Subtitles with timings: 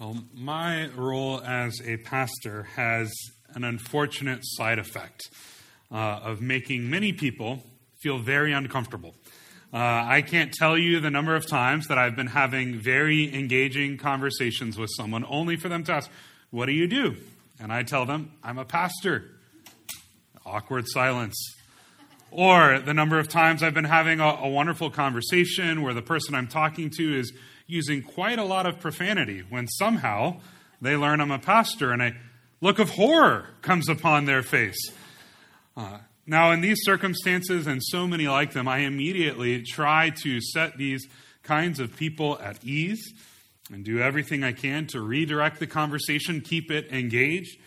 [0.00, 3.12] Well, my role as a pastor has
[3.54, 5.28] an unfortunate side effect
[5.92, 7.62] uh, of making many people
[8.00, 9.14] feel very uncomfortable.
[9.70, 13.98] Uh, I can't tell you the number of times that I've been having very engaging
[13.98, 16.10] conversations with someone only for them to ask,
[16.48, 17.16] What do you do?
[17.60, 19.32] And I tell them, I'm a pastor.
[20.46, 21.36] Awkward silence.
[22.30, 26.34] Or the number of times I've been having a, a wonderful conversation where the person
[26.34, 27.34] I'm talking to is
[27.70, 30.40] using quite a lot of profanity when somehow
[30.80, 32.14] they learn I'm a pastor and a
[32.60, 34.90] look of horror comes upon their face.
[35.76, 40.76] Uh, now, in these circumstances and so many like them, I immediately try to set
[40.76, 41.06] these
[41.42, 43.12] kinds of people at ease
[43.72, 47.58] and do everything I can to redirect the conversation, keep it engaged.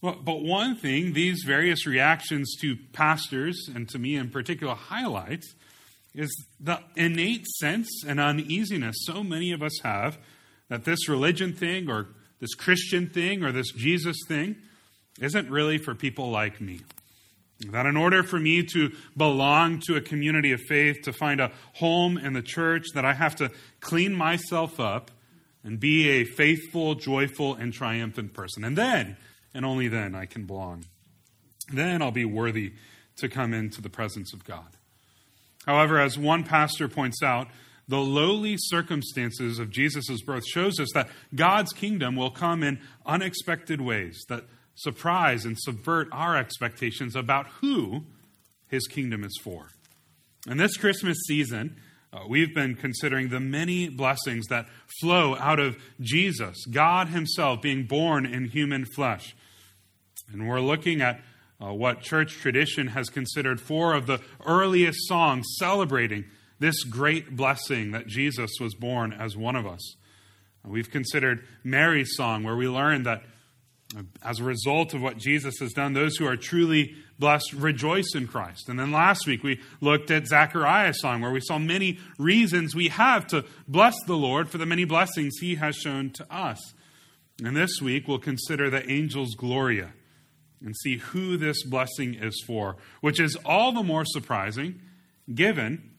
[0.00, 5.54] But one thing these various reactions to pastors, and to me in particular, highlights
[6.14, 6.30] is
[6.60, 10.18] the innate sense and uneasiness so many of us have
[10.68, 12.08] that this religion thing or
[12.40, 14.56] this Christian thing or this Jesus thing
[15.20, 16.80] isn't really for people like me.
[17.70, 21.52] That in order for me to belong to a community of faith, to find a
[21.74, 23.50] home in the church, that I have to
[23.80, 25.10] clean myself up
[25.62, 28.64] and be a faithful, joyful, and triumphant person.
[28.64, 29.16] And then,
[29.54, 30.86] and only then, I can belong.
[31.72, 32.72] Then I'll be worthy
[33.18, 34.76] to come into the presence of God.
[35.66, 37.48] However, as one pastor points out,
[37.88, 43.80] the lowly circumstances of Jesus' birth shows us that God's kingdom will come in unexpected
[43.80, 48.04] ways that surprise and subvert our expectations about who
[48.68, 49.68] his kingdom is for.
[50.48, 51.76] In this Christmas season,
[52.12, 54.66] uh, we've been considering the many blessings that
[55.00, 59.34] flow out of Jesus, God Himself being born in human flesh.
[60.32, 61.20] And we're looking at
[61.62, 66.24] uh, what church tradition has considered four of the earliest songs celebrating
[66.58, 69.96] this great blessing that Jesus was born as one of us.
[70.64, 73.22] Uh, we've considered Mary's song, where we learn that
[73.96, 78.14] uh, as a result of what Jesus has done, those who are truly blessed rejoice
[78.14, 78.68] in Christ.
[78.68, 82.88] And then last week we looked at Zechariah's song, where we saw many reasons we
[82.88, 86.74] have to bless the Lord for the many blessings he has shown to us.
[87.44, 89.92] And this week we'll consider the angel's Gloria
[90.64, 94.80] and see who this blessing is for, which is all the more surprising
[95.32, 95.90] given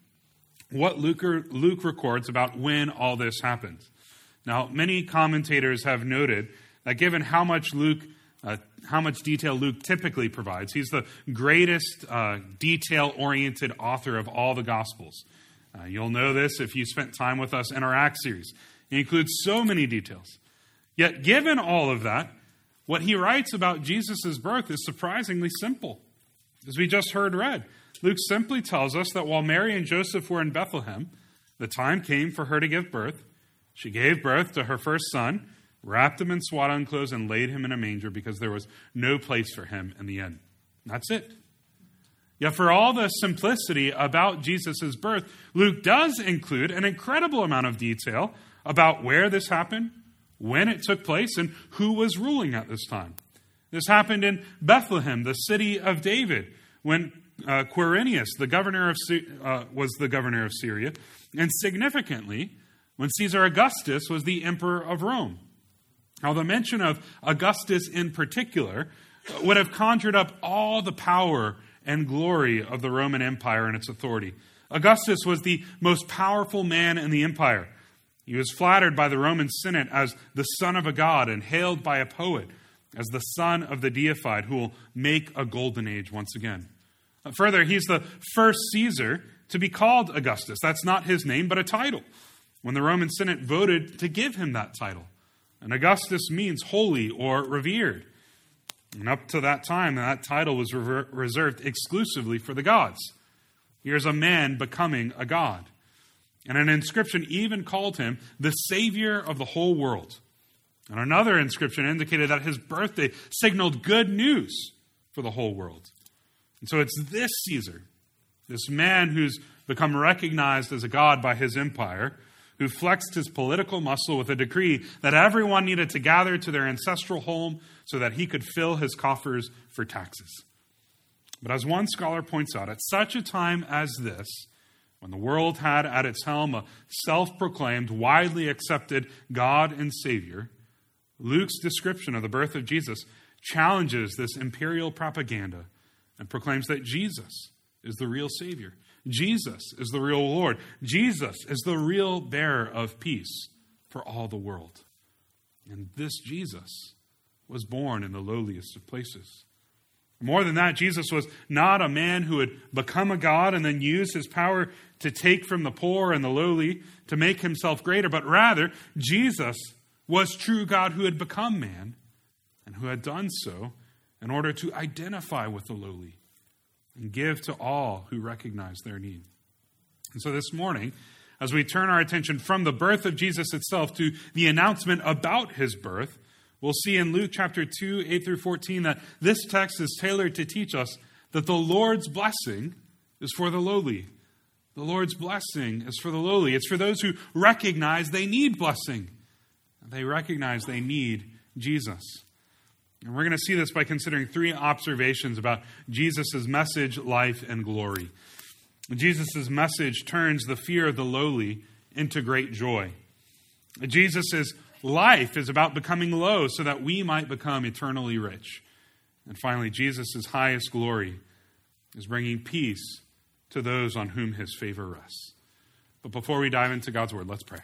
[0.71, 3.89] what Luke, Luke records about when all this happens.
[4.45, 6.49] Now, many commentators have noted
[6.83, 7.99] that given how much Luke,
[8.43, 8.57] uh,
[8.87, 14.63] how much detail Luke typically provides, he's the greatest uh, detail-oriented author of all the
[14.63, 15.23] Gospels.
[15.77, 18.53] Uh, you'll know this if you spent time with us in our Acts series.
[18.89, 20.37] He includes so many details.
[20.95, 22.31] Yet, given all of that,
[22.85, 26.01] what he writes about Jesus' birth is surprisingly simple.
[26.67, 27.65] As we just heard read,
[28.01, 31.09] Luke simply tells us that while Mary and Joseph were in Bethlehem,
[31.59, 33.23] the time came for her to give birth.
[33.73, 35.47] She gave birth to her first son,
[35.81, 39.17] wrapped him in swaddling clothes, and laid him in a manger because there was no
[39.17, 40.39] place for him in the inn.
[40.85, 41.31] That's it.
[42.39, 47.77] Yet, for all the simplicity about Jesus' birth, Luke does include an incredible amount of
[47.77, 48.33] detail
[48.65, 49.91] about where this happened,
[50.43, 53.15] when it took place, and who was ruling at this time.
[53.71, 57.13] This happened in Bethlehem, the city of David, when
[57.47, 58.97] uh, Quirinius, the governor of
[59.41, 60.91] uh, was the governor of Syria,
[61.37, 62.51] and significantly,
[62.97, 65.39] when Caesar Augustus was the emperor of Rome.
[66.21, 68.89] Now, the mention of Augustus in particular
[69.43, 71.55] would have conjured up all the power
[71.85, 74.33] and glory of the Roman Empire and its authority.
[74.69, 77.69] Augustus was the most powerful man in the empire.
[78.25, 81.83] He was flattered by the Roman Senate as the son of a god and hailed
[81.83, 82.47] by a poet
[82.95, 86.69] as the son of the deified who will make a golden age once again.
[87.25, 88.03] Uh, further, he's the
[88.33, 90.59] first Caesar to be called Augustus.
[90.61, 92.01] That's not his name, but a title.
[92.61, 95.05] When the Roman Senate voted to give him that title.
[95.59, 98.05] And Augustus means holy or revered.
[98.97, 102.99] And up to that time, that title was reserved exclusively for the gods.
[103.83, 105.65] Here's a man becoming a god.
[106.47, 110.19] And an inscription even called him the Savior of the whole world.
[110.89, 114.73] And another inscription indicated that his birthday signaled good news
[115.13, 115.91] for the whole world.
[116.59, 117.83] And so it's this Caesar,
[118.47, 122.17] this man who's become recognized as a god by his empire,
[122.59, 126.67] who flexed his political muscle with a decree that everyone needed to gather to their
[126.67, 130.43] ancestral home so that he could fill his coffers for taxes.
[131.41, 134.27] But as one scholar points out, at such a time as this,
[135.03, 140.49] when the world had at its helm a self proclaimed, widely accepted God and Savior,
[141.19, 143.03] Luke's description of the birth of Jesus
[143.41, 145.65] challenges this imperial propaganda
[146.17, 147.51] and proclaims that Jesus
[147.83, 148.75] is the real Savior.
[149.05, 150.57] Jesus is the real Lord.
[150.81, 153.49] Jesus is the real bearer of peace
[153.89, 154.85] for all the world.
[155.69, 156.93] And this Jesus
[157.49, 159.43] was born in the lowliest of places.
[160.23, 163.81] More than that, Jesus was not a man who would become a God and then
[163.81, 168.07] use his power to take from the poor and the lowly to make himself greater,
[168.07, 169.57] but rather, Jesus
[170.07, 171.97] was true God who had become man
[172.65, 173.73] and who had done so
[174.21, 176.15] in order to identify with the lowly
[176.95, 179.25] and give to all who recognize their need.
[180.13, 180.93] And so this morning,
[181.41, 185.53] as we turn our attention from the birth of Jesus itself to the announcement about
[185.55, 186.17] his birth,
[186.63, 190.45] we'll see in Luke chapter 2, 8 through 14, that this text is tailored to
[190.45, 190.97] teach us
[191.33, 192.73] that the Lord's blessing
[193.19, 194.07] is for the lowly.
[194.75, 196.55] The Lord's blessing is for the lowly.
[196.55, 199.09] It's for those who recognize they need blessing.
[199.85, 201.25] They recognize they need
[201.57, 202.01] Jesus.
[203.03, 207.65] And we're going to see this by considering three observations about Jesus' message, life, and
[207.65, 208.09] glory.
[208.89, 211.63] Jesus' message turns the fear of the lowly
[211.93, 212.91] into great joy.
[213.81, 214.53] Jesus'
[214.83, 218.61] life is about becoming low so that we might become eternally rich.
[219.27, 221.19] And finally, Jesus' highest glory
[221.95, 223.01] is bringing peace
[223.49, 225.33] to those on whom his favor rests.
[226.01, 227.61] But before we dive into God's word, let's pray.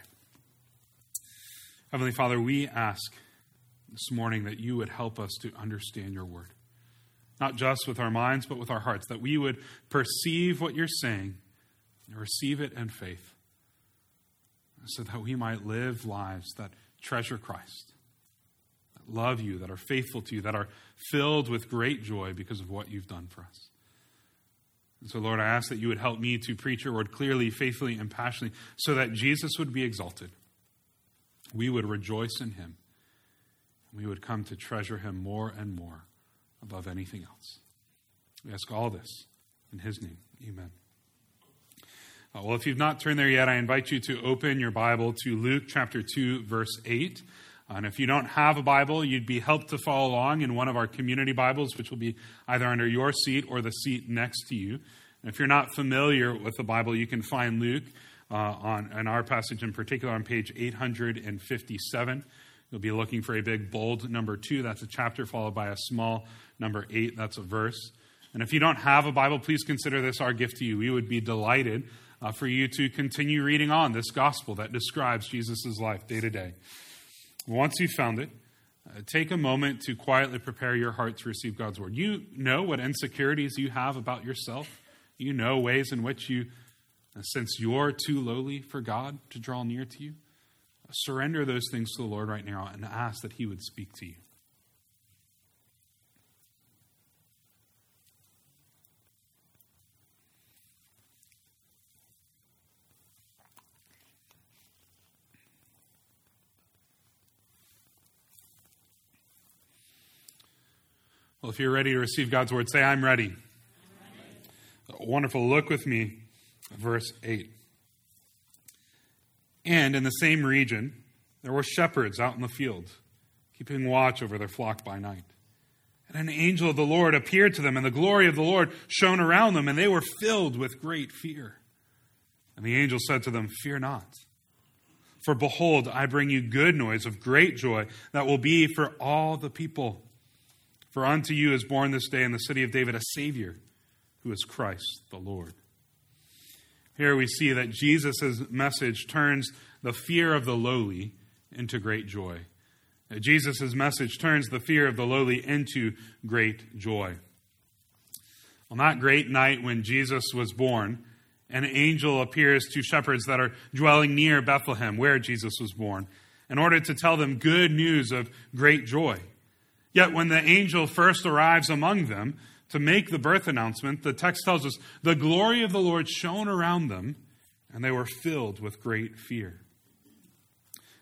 [1.92, 3.12] Heavenly Father, we ask
[3.90, 6.48] this morning that you would help us to understand your word
[7.40, 9.56] not just with our minds, but with our hearts, that we would
[9.88, 11.36] perceive what you're saying
[12.06, 13.32] and receive it in faith,
[14.84, 17.92] so that we might live lives that treasure Christ,
[18.94, 20.68] that love you, that are faithful to you, that are
[21.10, 23.68] filled with great joy because of what you've done for us.
[25.00, 27.50] And so, Lord, I ask that you would help me to preach your word clearly,
[27.50, 30.30] faithfully, and passionately, so that Jesus would be exalted.
[31.54, 32.76] We would rejoice in him.
[33.90, 36.04] And We would come to treasure him more and more
[36.62, 37.60] above anything else.
[38.44, 39.26] We ask all this
[39.72, 40.18] in His name.
[40.46, 40.70] Amen.
[42.32, 45.12] Uh, well, if you've not turned there yet, I invite you to open your Bible
[45.24, 47.22] to Luke chapter 2, verse 8.
[47.68, 50.54] Uh, and if you don't have a Bible, you'd be helped to follow along in
[50.54, 52.14] one of our community Bibles, which will be
[52.46, 54.74] either under your seat or the seat next to you.
[54.74, 57.82] And if you're not familiar with the Bible, you can find Luke
[58.30, 62.24] uh, on in our passage in particular on page 857.
[62.70, 64.62] You'll be looking for a big bold number two.
[64.62, 66.26] That's a chapter followed by a small
[66.60, 67.16] number eight.
[67.16, 67.90] That's a verse.
[68.32, 70.78] And if you don't have a Bible, please consider this our gift to you.
[70.78, 71.88] We would be delighted
[72.22, 76.30] uh, for you to continue reading on this gospel that describes Jesus' life day to
[76.30, 76.54] day.
[77.46, 78.30] Once you've found it,
[78.88, 81.94] uh, take a moment to quietly prepare your heart to receive God's word.
[81.94, 84.80] You know what insecurities you have about yourself.
[85.18, 86.46] You know ways in which you,
[87.16, 90.14] uh, since you're too lowly for God to draw near to you,
[90.92, 94.06] surrender those things to the Lord right now and ask that He would speak to
[94.06, 94.14] you.
[111.42, 113.28] Well, if you're ready to receive God's word, say, I'm ready.
[113.28, 113.36] I'm
[114.92, 115.10] ready.
[115.10, 115.48] Wonderful.
[115.48, 116.18] Look with me,
[116.76, 117.50] verse 8.
[119.64, 121.02] And in the same region,
[121.42, 122.90] there were shepherds out in the field,
[123.56, 125.24] keeping watch over their flock by night.
[126.12, 128.72] And an angel of the Lord appeared to them, and the glory of the Lord
[128.88, 131.54] shone around them, and they were filled with great fear.
[132.54, 134.12] And the angel said to them, Fear not.
[135.24, 139.38] For behold, I bring you good news of great joy that will be for all
[139.38, 140.02] the people.
[140.90, 143.56] For unto you is born this day in the city of David a Savior,
[144.22, 145.54] who is Christ the Lord.
[146.96, 149.50] Here we see that Jesus' message turns
[149.82, 151.14] the fear of the lowly
[151.52, 152.40] into great joy.
[153.20, 155.92] Jesus' message turns the fear of the lowly into
[156.26, 157.14] great joy.
[158.70, 161.04] On that great night when Jesus was born,
[161.48, 166.06] an angel appears to shepherds that are dwelling near Bethlehem, where Jesus was born,
[166.48, 169.18] in order to tell them good news of great joy.
[169.92, 172.38] Yet when the angel first arrives among them,
[172.70, 176.48] to make the birth announcement, the text tells us the glory of the Lord shone
[176.48, 177.16] around them,
[177.72, 179.60] and they were filled with great fear.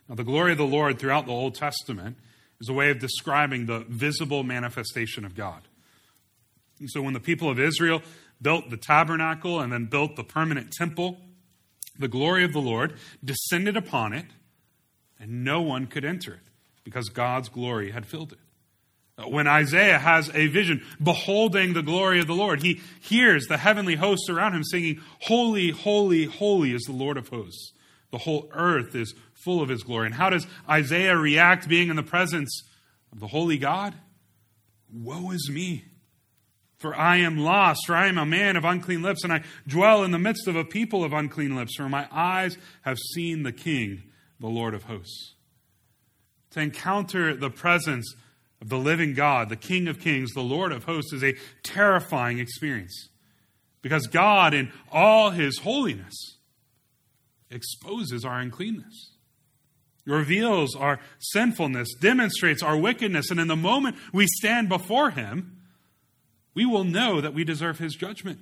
[0.09, 2.17] Now, the glory of the Lord throughout the Old Testament
[2.61, 5.69] is a way of describing the visible manifestation of God.
[6.81, 8.01] And so, when the people of Israel
[8.41, 11.19] built the tabernacle and then built the permanent temple,
[11.99, 14.27] the glory of the Lord descended upon it,
[15.21, 16.49] and no one could enter it
[16.85, 18.39] because God's glory had filled it.
[19.19, 23.57] Uh, when Isaiah has a vision beholding the glory of the Lord, he hears the
[23.57, 27.73] heavenly hosts around him singing, Holy, holy, holy is the Lord of hosts.
[28.13, 30.07] The whole earth is full of his glory.
[30.07, 32.63] And how does Isaiah react being in the presence
[33.13, 33.95] of the holy God?
[34.91, 35.85] Woe is me,
[36.79, 40.05] for I am lost, for I am a man of unclean lips, and I dwell
[40.05, 43.53] in the midst of a people of unclean lips, for my eyes have seen the
[43.53, 44.05] King,
[44.41, 45.35] the Lord of hosts.
[46.51, 48.15] to encounter the presence
[48.61, 52.39] of the living God, the King of Kings, the Lord of hosts, is a terrifying
[52.39, 53.09] experience.
[53.83, 56.39] Because God, in all his holiness,
[57.51, 59.13] exposes our uncleanness,
[60.05, 65.59] reveals our sinfulness, demonstrates our wickedness, and in the moment we stand before him,
[66.55, 68.41] we will know that we deserve his judgment.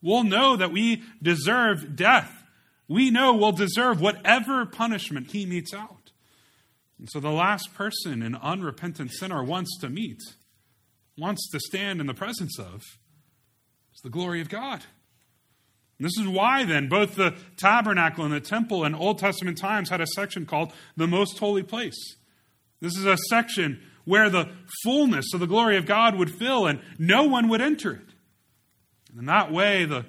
[0.00, 2.44] We'll know that we deserve death.
[2.86, 6.03] We know we'll deserve whatever punishment he metes out.
[6.98, 10.20] And so the last person an unrepentant sinner wants to meet,
[11.18, 12.82] wants to stand in the presence of,
[13.94, 14.84] is the glory of God.
[15.98, 19.90] And this is why, then, both the tabernacle and the temple in Old Testament times
[19.90, 22.16] had a section called the most holy place.
[22.80, 24.50] This is a section where the
[24.82, 28.08] fullness of the glory of God would fill and no one would enter it.
[29.10, 30.04] And in that way, the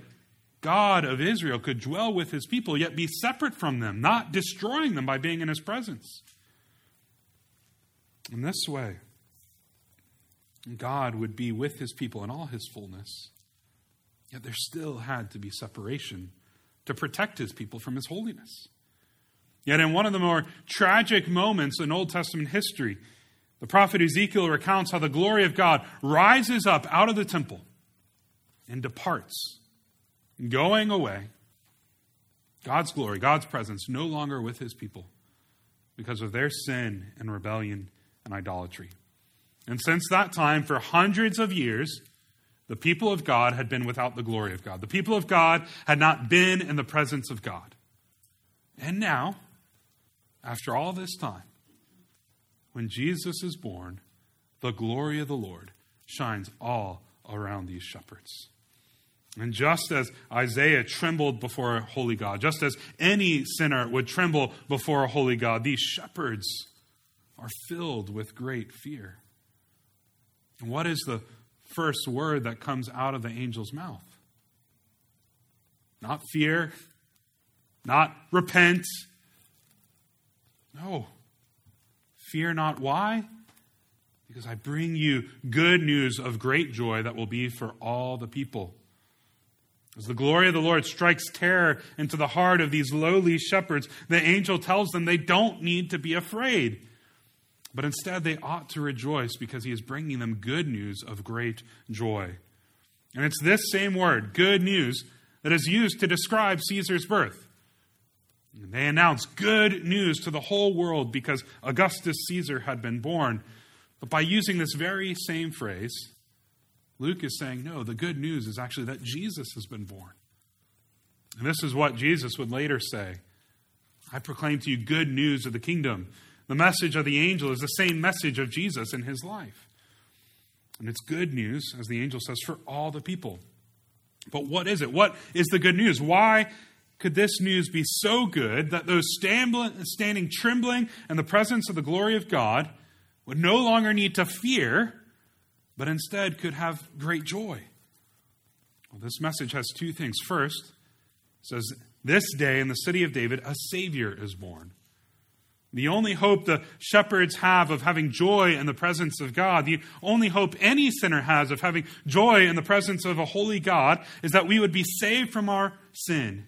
[0.61, 4.95] God of Israel could dwell with his people, yet be separate from them, not destroying
[4.95, 6.23] them by being in his presence.
[8.31, 8.97] In this way,
[10.77, 13.29] God would be with his people in all his fullness,
[14.31, 16.31] yet there still had to be separation
[16.85, 18.67] to protect his people from his holiness.
[19.63, 22.97] Yet, in one of the more tragic moments in Old Testament history,
[23.59, 27.61] the prophet Ezekiel recounts how the glory of God rises up out of the temple
[28.67, 29.59] and departs,
[30.49, 31.29] going away.
[32.63, 35.05] God's glory, God's presence, no longer with his people
[35.95, 37.89] because of their sin and rebellion
[38.25, 38.89] and idolatry.
[39.67, 42.01] And since that time, for hundreds of years,
[42.67, 44.81] the people of God had been without the glory of God.
[44.81, 47.75] The people of God had not been in the presence of God.
[48.77, 49.37] And now,
[50.43, 51.43] after all this time,
[52.73, 54.01] when Jesus is born,
[54.61, 55.71] the glory of the Lord
[56.05, 58.49] shines all around these shepherds.
[59.39, 64.53] And just as Isaiah trembled before a holy God, just as any sinner would tremble
[64.69, 66.67] before a holy God, these shepherds
[67.37, 69.17] are filled with great fear.
[70.61, 71.21] And what is the
[71.75, 74.03] first word that comes out of the angel's mouth?
[76.01, 76.71] Not fear,
[77.85, 78.85] not repent.
[80.73, 81.07] No.
[82.31, 82.79] Fear not.
[82.79, 83.25] Why?
[84.27, 88.27] Because I bring you good news of great joy that will be for all the
[88.27, 88.75] people.
[89.97, 93.87] As the glory of the Lord strikes terror into the heart of these lowly shepherds,
[94.09, 96.85] the angel tells them they don't need to be afraid.
[97.75, 101.61] But instead, they ought to rejoice because he is bringing them good news of great
[101.91, 102.37] joy.
[103.13, 105.03] And it's this same word, good news,
[105.43, 107.47] that is used to describe Caesar's birth.
[108.55, 113.43] And they announce good news to the whole world because Augustus Caesar had been born.
[113.99, 115.93] But by using this very same phrase,
[116.97, 120.13] Luke is saying, no, the good news is actually that Jesus has been born.
[121.37, 123.15] And this is what Jesus would later say
[124.13, 126.07] I proclaim to you good news of the kingdom.
[126.47, 129.67] The message of the angel is the same message of Jesus in his life.
[130.79, 133.39] And it's good news, as the angel says, for all the people.
[134.31, 134.91] But what is it?
[134.91, 136.01] What is the good news?
[136.01, 136.47] Why
[136.99, 141.81] could this news be so good that those standing trembling in the presence of the
[141.81, 142.69] glory of God
[143.25, 145.01] would no longer need to fear?
[145.77, 147.61] but instead could have great joy.
[148.91, 150.15] Well, this message has two things.
[150.25, 150.73] First,
[151.41, 151.63] says,
[152.03, 154.71] This day in the city of David, a Savior is born.
[155.75, 159.81] The only hope the shepherds have of having joy in the presence of God, the
[160.01, 164.03] only hope any sinner has of having joy in the presence of a holy God,
[164.23, 166.45] is that we would be saved from our sin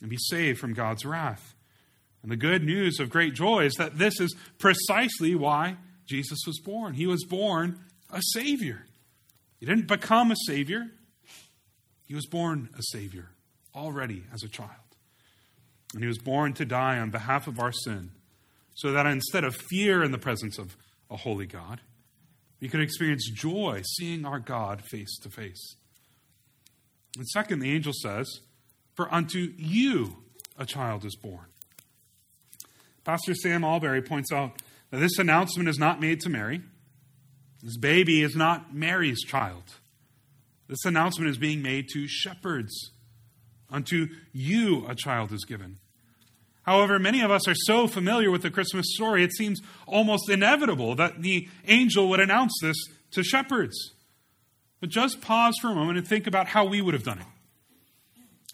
[0.00, 1.54] and be saved from God's wrath.
[2.22, 6.58] And the good news of great joy is that this is precisely why Jesus was
[6.58, 6.94] born.
[6.94, 7.80] He was born
[8.10, 8.86] a Savior.
[9.60, 10.90] He didn't become a Savior,
[12.06, 13.28] he was born a Savior
[13.74, 14.70] already as a child.
[15.92, 18.12] And he was born to die on behalf of our sin,
[18.74, 20.76] so that instead of fear in the presence of
[21.10, 21.80] a holy God,
[22.60, 25.76] we could experience joy seeing our God face to face.
[27.16, 28.40] And second, the angel says,
[28.94, 30.16] For unto you
[30.58, 31.46] a child is born.
[33.04, 36.62] Pastor Sam Allberry points out that this announcement is not made to Mary.
[37.62, 39.74] This baby is not Mary's child.
[40.68, 42.92] This announcement is being made to shepherds.
[43.70, 45.78] Unto you a child is given.
[46.64, 50.94] However, many of us are so familiar with the Christmas story, it seems almost inevitable
[50.96, 52.76] that the angel would announce this
[53.12, 53.92] to shepherds.
[54.80, 57.26] But just pause for a moment and think about how we would have done it.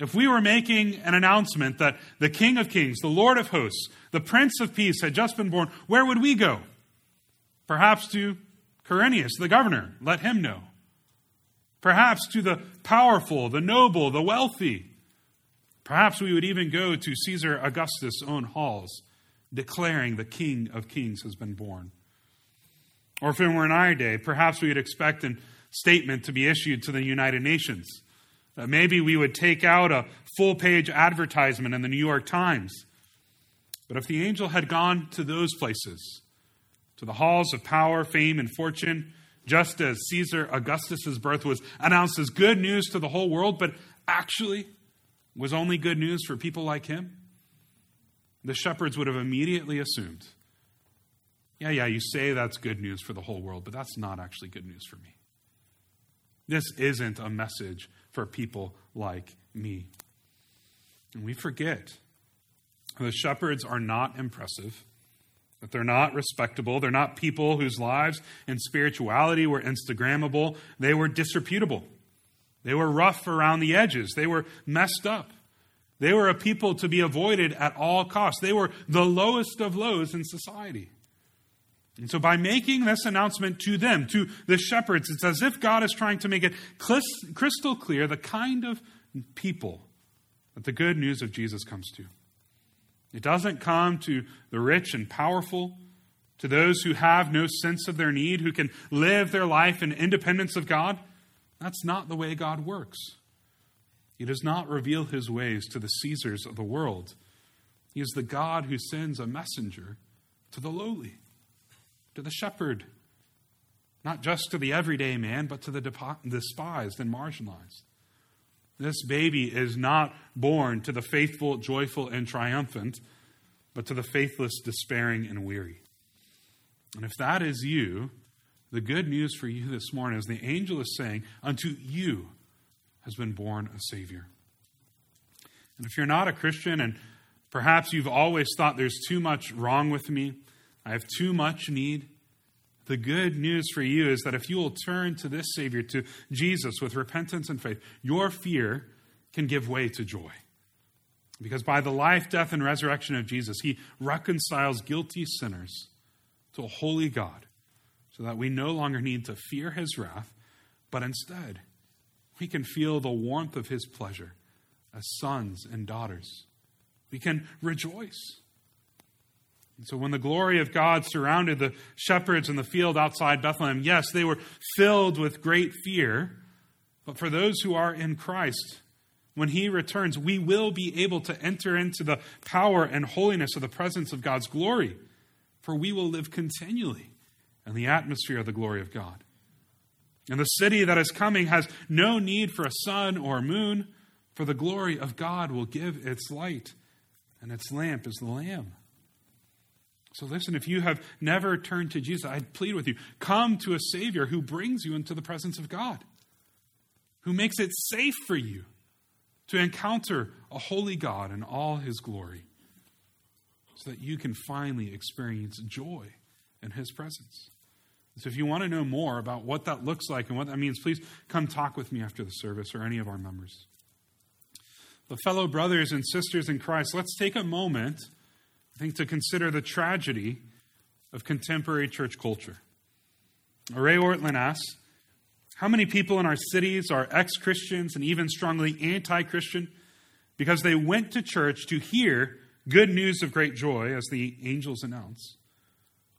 [0.00, 3.88] If we were making an announcement that the King of Kings, the Lord of Hosts,
[4.12, 6.60] the Prince of Peace had just been born, where would we go?
[7.66, 8.36] Perhaps to
[8.88, 10.62] Quirinius, the governor, let him know.
[11.80, 14.89] Perhaps to the powerful, the noble, the wealthy.
[15.90, 19.02] Perhaps we would even go to Caesar Augustus' own halls
[19.52, 21.90] declaring the King of Kings has been born.
[23.20, 25.34] Or if it were in our day, perhaps we would expect a
[25.72, 27.88] statement to be issued to the United Nations.
[28.56, 30.06] Uh, maybe we would take out a
[30.36, 32.72] full page advertisement in the New York Times.
[33.88, 36.22] But if the angel had gone to those places,
[36.98, 39.12] to the halls of power, fame, and fortune,
[39.44, 43.72] just as Caesar Augustus's birth was announced as good news to the whole world, but
[44.06, 44.68] actually
[45.36, 47.16] was only good news for people like him,
[48.44, 50.26] the shepherds would have immediately assumed
[51.60, 54.48] yeah, yeah, you say that's good news for the whole world, but that's not actually
[54.48, 55.14] good news for me.
[56.48, 59.84] This isn't a message for people like me.
[61.14, 61.92] And we forget
[62.98, 64.84] the shepherds are not impressive,
[65.60, 71.08] that they're not respectable, they're not people whose lives and spirituality were Instagrammable, they were
[71.08, 71.84] disreputable.
[72.62, 75.30] They were rough around the edges, they were messed up.
[75.98, 78.40] They were a people to be avoided at all costs.
[78.40, 80.88] They were the lowest of lows in society.
[81.98, 85.82] And so, by making this announcement to them, to the shepherds, it's as if God
[85.82, 88.80] is trying to make it crystal clear the kind of
[89.34, 89.82] people
[90.54, 92.06] that the good news of Jesus comes to.
[93.12, 95.76] It doesn't come to the rich and powerful,
[96.38, 99.92] to those who have no sense of their need, who can live their life in
[99.92, 100.98] independence of God.
[101.60, 102.98] That's not the way God works.
[104.16, 107.14] He does not reveal his ways to the Caesars of the world.
[107.94, 109.96] He is the God who sends a messenger
[110.52, 111.20] to the lowly
[112.14, 112.84] to the shepherd,
[114.04, 117.82] not just to the everyday man, but to the despised and marginalized.
[118.78, 122.98] This baby is not born to the faithful, joyful, and triumphant,
[123.74, 125.82] but to the faithless, despairing, and weary.
[126.96, 128.10] And if that is you,
[128.72, 132.28] the good news for you this morning is the angel is saying, Unto you
[133.02, 134.26] has been born a Savior.
[135.76, 136.96] And if you're not a Christian and
[137.50, 140.34] perhaps you've always thought there's too much wrong with me,
[140.84, 142.08] I have too much need.
[142.86, 146.04] The good news for you is that if you will turn to this Savior, to
[146.30, 148.86] Jesus, with repentance and faith, your fear
[149.32, 150.32] can give way to joy.
[151.40, 155.88] Because by the life, death, and resurrection of Jesus, He reconciles guilty sinners
[156.54, 157.46] to a holy God
[158.20, 160.30] so that we no longer need to fear His wrath,
[160.90, 161.60] but instead,
[162.38, 164.34] we can feel the warmth of His pleasure
[164.94, 166.44] as sons and daughters.
[167.10, 168.40] We can rejoice
[169.78, 173.80] and so when the glory of God surrounded the shepherds in the field outside Bethlehem,
[173.82, 174.36] yes, they were
[174.76, 176.32] filled with great fear.
[177.06, 178.82] But for those who are in Christ,
[179.34, 183.62] when he returns, we will be able to enter into the power and holiness of
[183.62, 184.98] the presence of God's glory,
[185.62, 187.08] for we will live continually
[187.66, 189.24] in the atmosphere of the glory of God.
[190.30, 193.88] And the city that is coming has no need for a sun or a moon,
[194.34, 196.74] for the glory of God will give its light,
[197.40, 198.72] and its lamp is the Lamb.
[200.14, 203.74] So, listen, if you have never turned to Jesus, I plead with you come to
[203.74, 206.04] a Savior who brings you into the presence of God,
[207.20, 208.64] who makes it safe for you
[209.48, 212.44] to encounter a holy God in all his glory,
[213.76, 216.08] so that you can finally experience joy
[216.62, 217.50] in his presence.
[218.18, 220.58] So, if you want to know more about what that looks like and what that
[220.58, 223.66] means, please come talk with me after the service or any of our members.
[225.08, 227.98] The fellow brothers and sisters in Christ, let's take a moment
[228.76, 230.42] I think to consider the tragedy
[231.12, 232.58] of contemporary church culture.
[233.74, 234.76] Ray Ortlund asks,
[235.56, 239.68] how many people in our cities are ex Christians and even strongly anti Christian
[240.38, 244.82] because they went to church to hear good news of great joy, as the angels
[244.82, 245.36] announce,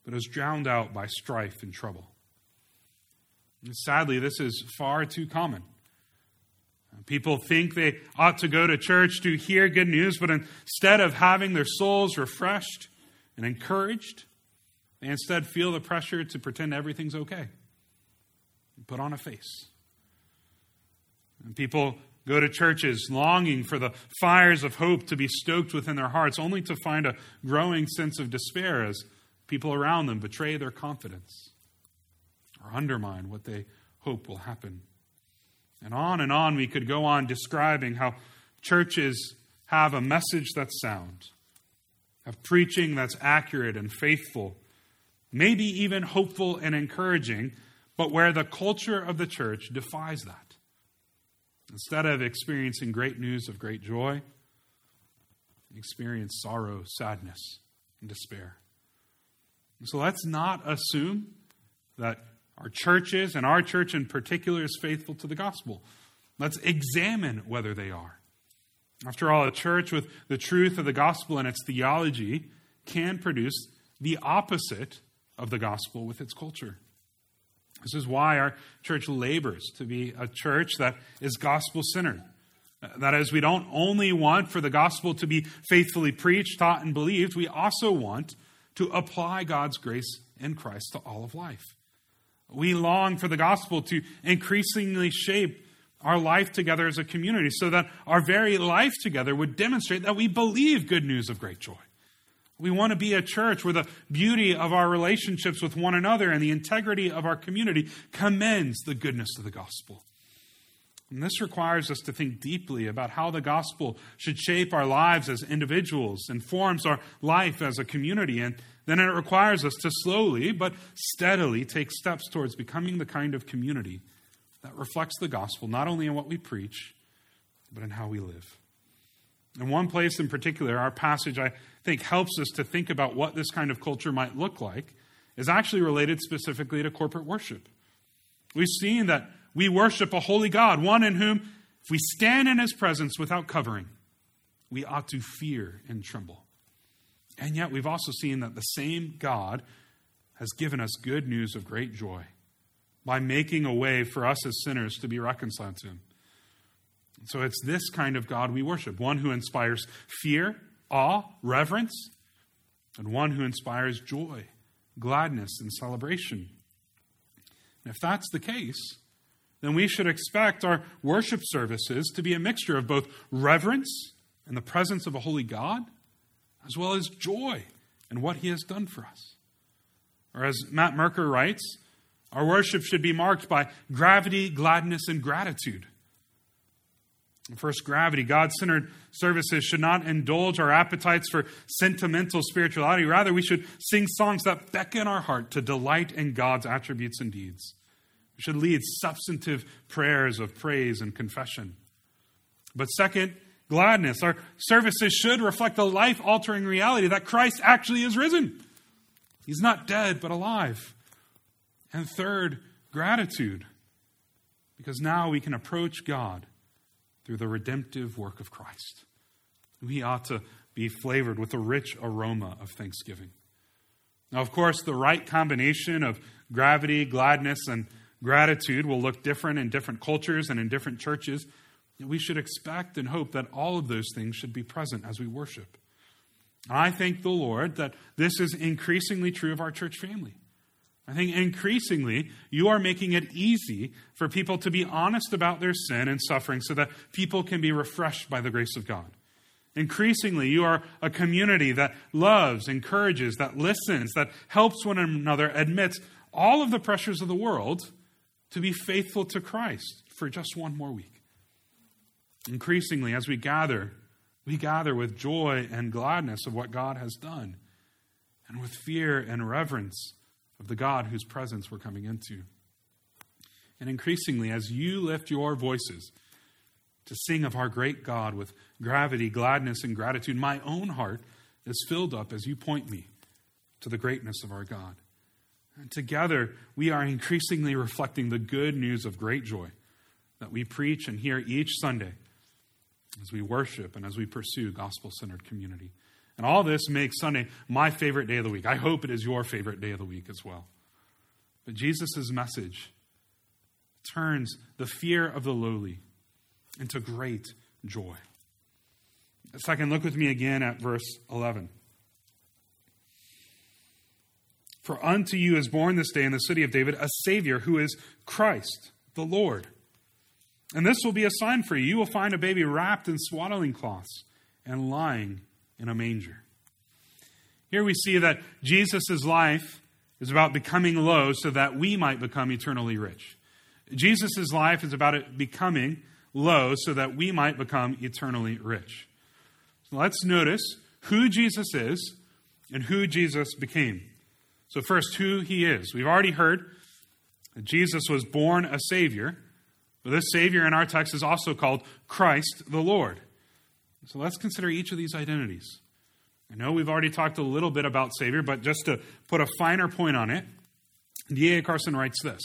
[0.06, 2.08] but is drowned out by strife and trouble?
[3.64, 5.64] And sadly, this is far too common.
[7.06, 11.16] People think they ought to go to church to hear good news, but instead of
[11.16, 12.90] having their souls refreshed
[13.38, 14.26] and encouraged,
[15.00, 17.48] they instead feel the pressure to pretend everything's okay
[18.78, 19.68] and put on a face.
[21.44, 21.96] And people
[22.28, 26.38] go to churches longing for the fires of hope to be stoked within their hearts,
[26.38, 29.04] only to find a growing sense of despair as
[29.52, 31.50] people around them betray their confidence
[32.64, 33.66] or undermine what they
[34.00, 34.82] hope will happen.
[35.84, 38.16] And on and on we could go on describing how
[38.62, 39.36] churches
[39.66, 41.26] have a message that's sound,
[42.26, 44.56] have preaching that's accurate and faithful,
[45.34, 47.52] maybe even hopeful and encouraging,
[47.98, 50.56] but where the culture of the church defies that.
[51.70, 54.22] Instead of experiencing great news of great joy,
[55.76, 57.60] experience sorrow, sadness,
[58.00, 58.61] and despair.
[59.88, 61.28] So let's not assume
[61.98, 62.20] that
[62.58, 65.82] our churches, and our church in particular, is faithful to the gospel.
[66.38, 68.20] Let's examine whether they are.
[69.08, 72.46] After all, a church with the truth of the gospel and its theology
[72.86, 73.68] can produce
[74.00, 75.00] the opposite
[75.38, 76.78] of the gospel with its culture.
[77.82, 82.22] This is why our church labors to be a church that is gospel centered.
[82.98, 86.94] That is, we don't only want for the gospel to be faithfully preached, taught, and
[86.94, 88.36] believed, we also want
[88.76, 91.76] to apply God's grace in Christ to all of life.
[92.50, 95.66] We long for the gospel to increasingly shape
[96.02, 100.16] our life together as a community so that our very life together would demonstrate that
[100.16, 101.78] we believe good news of great joy.
[102.58, 106.32] We want to be a church where the beauty of our relationships with one another
[106.32, 110.04] and the integrity of our community commends the goodness of the gospel.
[111.12, 115.28] And this requires us to think deeply about how the gospel should shape our lives
[115.30, 118.40] as individuals and forms our life as a community.
[118.40, 123.36] And then it requires us to slowly but steadily take steps towards becoming the kind
[123.36, 124.02] of community
[124.64, 126.96] that reflects the gospel, not only in what we preach,
[127.74, 128.58] but in how we live.
[129.60, 131.52] In one place in particular, our passage, I
[131.84, 134.94] think, helps us to think about what this kind of culture might look like,
[135.36, 137.68] is actually related specifically to corporate worship.
[138.56, 141.50] We've seen that we worship a holy God, one in whom,
[141.84, 143.88] if we stand in his presence without covering,
[144.70, 146.46] we ought to fear and tremble.
[147.38, 149.64] And yet, we've also seen that the same God
[150.36, 152.24] has given us good news of great joy
[153.06, 156.02] by making a way for us as sinners to be reconciled to him.
[157.26, 159.86] So it's this kind of God we worship one who inspires
[160.22, 160.56] fear,
[160.90, 162.10] awe, reverence,
[162.98, 164.46] and one who inspires joy,
[165.00, 166.50] gladness, and celebration.
[167.84, 168.98] And if that's the case,
[169.62, 174.14] then we should expect our worship services to be a mixture of both reverence
[174.48, 175.84] and the presence of a holy God,
[176.66, 177.64] as well as joy
[178.10, 179.36] and what he has done for us.
[180.34, 181.78] Or as Matt Merker writes,
[182.32, 185.86] our worship should be marked by gravity, gladness, and gratitude.
[187.58, 188.24] First, gravity.
[188.24, 193.04] God centered services should not indulge our appetites for sentimental spirituality.
[193.04, 197.32] Rather, we should sing songs that beckon our heart to delight in God's attributes and
[197.32, 197.74] deeds.
[198.42, 201.76] Should lead substantive prayers of praise and confession.
[202.76, 203.36] But second,
[203.70, 204.24] gladness.
[204.24, 208.64] Our services should reflect the life altering reality that Christ actually is risen.
[209.46, 210.96] He's not dead, but alive.
[211.94, 212.60] And third,
[212.92, 213.66] gratitude.
[214.78, 216.48] Because now we can approach God
[217.26, 219.06] through the redemptive work of Christ.
[219.82, 220.42] We ought to
[220.74, 223.32] be flavored with a rich aroma of thanksgiving.
[224.32, 226.20] Now, of course, the right combination of
[226.52, 227.88] gravity, gladness, and
[228.24, 231.46] gratitude will look different in different cultures and in different churches.
[232.00, 235.28] We should expect and hope that all of those things should be present as we
[235.28, 235.78] worship.
[236.70, 240.36] I thank the Lord that this is increasingly true of our church family.
[241.08, 245.74] I think increasingly you are making it easy for people to be honest about their
[245.74, 249.12] sin and suffering so that people can be refreshed by the grace of God.
[249.76, 256.00] Increasingly, you are a community that loves, encourages, that listens, that helps one another, admits
[256.34, 257.92] all of the pressures of the world
[258.52, 261.22] to be faithful to Christ for just one more week.
[262.50, 263.94] Increasingly, as we gather,
[264.46, 267.58] we gather with joy and gladness of what God has done,
[268.48, 270.14] and with fear and reverence
[270.60, 272.44] of the God whose presence we're coming into.
[273.80, 276.12] And increasingly, as you lift your voices
[277.06, 281.22] to sing of our great God with gravity, gladness, and gratitude, my own heart
[281.66, 283.08] is filled up as you point me
[283.80, 284.96] to the greatness of our God.
[285.78, 289.70] And together, we are increasingly reflecting the good news of great joy
[290.40, 292.14] that we preach and hear each Sunday
[293.22, 295.92] as we worship and as we pursue gospel centered community.
[296.38, 298.66] And all this makes Sunday my favorite day of the week.
[298.66, 300.66] I hope it is your favorite day of the week as well.
[301.66, 302.92] But Jesus' message
[304.14, 306.00] turns the fear of the lowly
[306.80, 307.48] into great
[307.86, 308.16] joy.
[309.58, 311.70] Second, look with me again at verse 11.
[314.82, 317.78] For unto you is born this day in the city of David a Savior who
[317.78, 319.68] is Christ, the Lord.
[320.74, 321.86] And this will be a sign for you.
[321.86, 324.24] You will find a baby wrapped in swaddling cloths
[324.66, 325.42] and lying
[325.78, 326.44] in a manger.
[327.70, 329.82] Here we see that Jesus' life
[330.20, 333.38] is about becoming low so that we might become eternally rich.
[333.94, 336.02] Jesus' life is about it becoming
[336.34, 339.08] low so that we might become eternally rich.
[339.90, 340.62] So let's notice
[341.02, 342.16] who Jesus is
[342.72, 344.04] and who Jesus became.
[344.72, 345.94] So, first, who he is.
[345.94, 346.66] We've already heard
[347.56, 349.38] that Jesus was born a Savior.
[350.02, 353.20] But this Savior in our text is also called Christ the Lord.
[354.06, 355.82] So let's consider each of these identities.
[356.50, 359.48] I know we've already talked a little bit about Savior, but just to put a
[359.60, 360.46] finer point on it,
[361.34, 361.62] D.A.
[361.62, 362.42] Carson writes this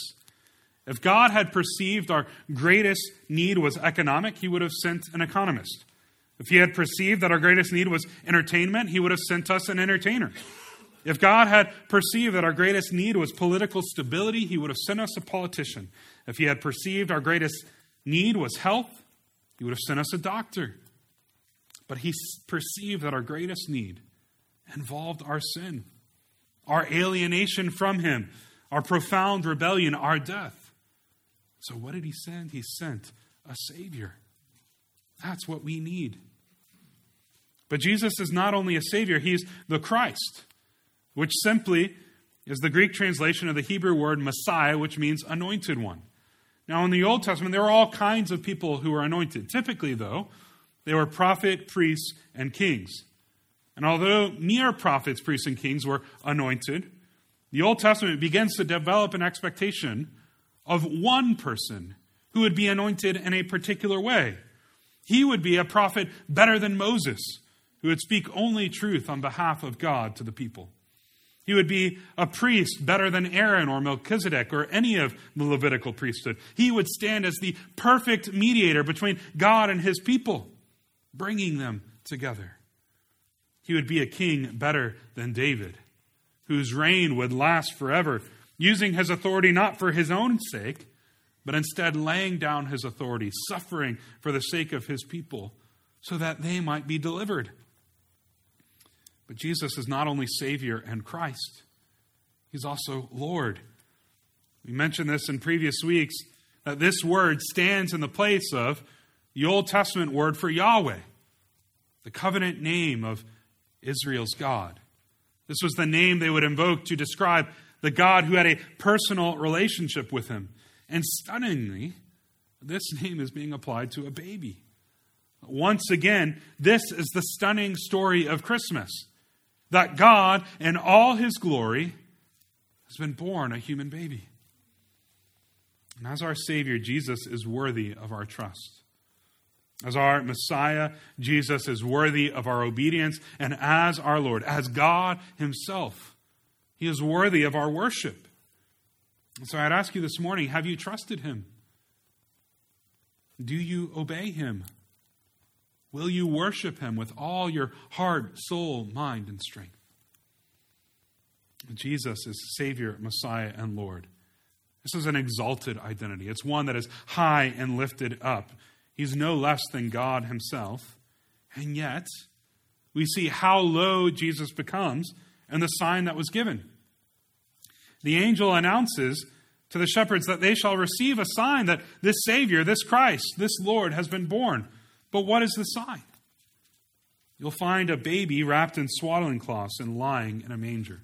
[0.85, 5.85] If God had perceived our greatest need was economic, he would have sent an economist.
[6.39, 9.69] If he had perceived that our greatest need was entertainment, he would have sent us
[9.69, 10.33] an entertainer.
[11.05, 14.99] If God had perceived that our greatest need was political stability, he would have sent
[14.99, 15.89] us a politician.
[16.27, 17.65] If he had perceived our greatest
[18.05, 19.03] need was health,
[19.57, 20.75] he would have sent us a doctor.
[21.87, 22.13] But he
[22.47, 24.01] perceived that our greatest need
[24.75, 25.85] involved our sin,
[26.67, 28.29] our alienation from him,
[28.71, 30.71] our profound rebellion, our death.
[31.59, 32.51] So, what did he send?
[32.51, 33.11] He sent
[33.49, 34.15] a Savior.
[35.23, 36.19] That's what we need.
[37.69, 40.45] But Jesus is not only a Savior, He's the Christ,
[41.17, 41.95] which simply
[42.45, 46.03] is the Greek translation of the Hebrew word Messiah, which means anointed one.
[46.67, 49.49] Now, in the Old Testament, there were all kinds of people who were anointed.
[49.49, 50.27] Typically, though,
[50.85, 53.05] they were prophet, priests, and kings.
[53.75, 56.91] And although mere prophets, priests, and kings were anointed,
[57.51, 60.11] the Old Testament begins to develop an expectation
[60.67, 61.95] of one person
[62.33, 64.37] who would be anointed in a particular way.
[65.03, 67.39] He would be a prophet better than Moses,
[67.81, 70.69] who would speak only truth on behalf of God to the people.
[71.47, 75.93] He would be a priest better than Aaron or Melchizedek or any of the Levitical
[75.93, 76.35] priesthood.
[76.55, 80.49] He would stand as the perfect mediator between God and his people,
[81.13, 82.57] bringing them together.
[83.61, 85.77] He would be a king better than David,
[86.47, 88.21] whose reign would last forever,
[88.57, 90.87] using his authority not for his own sake,
[91.45, 95.53] but instead laying down his authority, suffering for the sake of his people,
[96.01, 97.51] so that they might be delivered.
[99.27, 101.63] But Jesus is not only Savior and Christ,
[102.51, 103.59] He's also Lord.
[104.65, 106.15] We mentioned this in previous weeks
[106.63, 108.83] that this word stands in the place of
[109.33, 110.99] the Old Testament word for Yahweh,
[112.03, 113.23] the covenant name of
[113.81, 114.79] Israel's God.
[115.47, 117.47] This was the name they would invoke to describe
[117.81, 120.49] the God who had a personal relationship with him.
[120.89, 121.93] And stunningly,
[122.61, 124.63] this name is being applied to a baby.
[125.45, 128.89] Once again, this is the stunning story of Christmas
[129.71, 131.93] that God, in all his glory,
[132.87, 134.27] has been born a human baby.
[135.97, 138.81] And as our Savior, Jesus is worthy of our trust.
[139.85, 143.19] As our Messiah, Jesus is worthy of our obedience.
[143.39, 146.15] And as our Lord, as God Himself,
[146.77, 148.27] He is worthy of our worship.
[149.39, 151.45] And so I'd ask you this morning have you trusted Him?
[153.43, 154.63] Do you obey Him?
[155.91, 159.77] Will you worship him with all your heart, soul, mind, and strength?
[161.73, 164.07] Jesus is Savior, Messiah, and Lord.
[164.83, 166.29] This is an exalted identity.
[166.29, 168.51] It's one that is high and lifted up.
[168.93, 170.97] He's no less than God himself.
[171.55, 172.07] And yet,
[172.93, 175.11] we see how low Jesus becomes
[175.49, 176.69] and the sign that was given.
[178.03, 179.25] The angel announces
[179.69, 183.51] to the shepherds that they shall receive a sign that this Savior, this Christ, this
[183.59, 184.67] Lord has been born.
[185.11, 186.03] But what is the sign?
[187.39, 191.01] You'll find a baby wrapped in swaddling cloths and lying in a manger.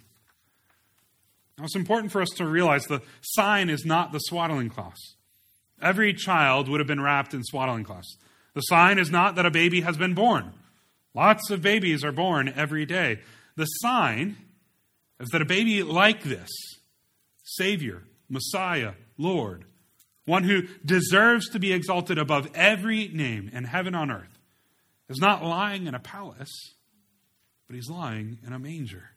[1.58, 5.16] Now, it's important for us to realize the sign is not the swaddling cloths.
[5.82, 8.18] Every child would have been wrapped in swaddling cloths.
[8.56, 10.54] The sign is not that a baby has been born.
[11.14, 13.20] Lots of babies are born every day.
[13.56, 14.38] The sign
[15.20, 16.50] is that a baby like this,
[17.44, 19.66] Savior, Messiah, Lord,
[20.26, 24.40] one who deserves to be exalted above every name in heaven on earth,
[25.10, 26.76] is not lying in a palace,
[27.68, 29.10] but he's lying in a manger.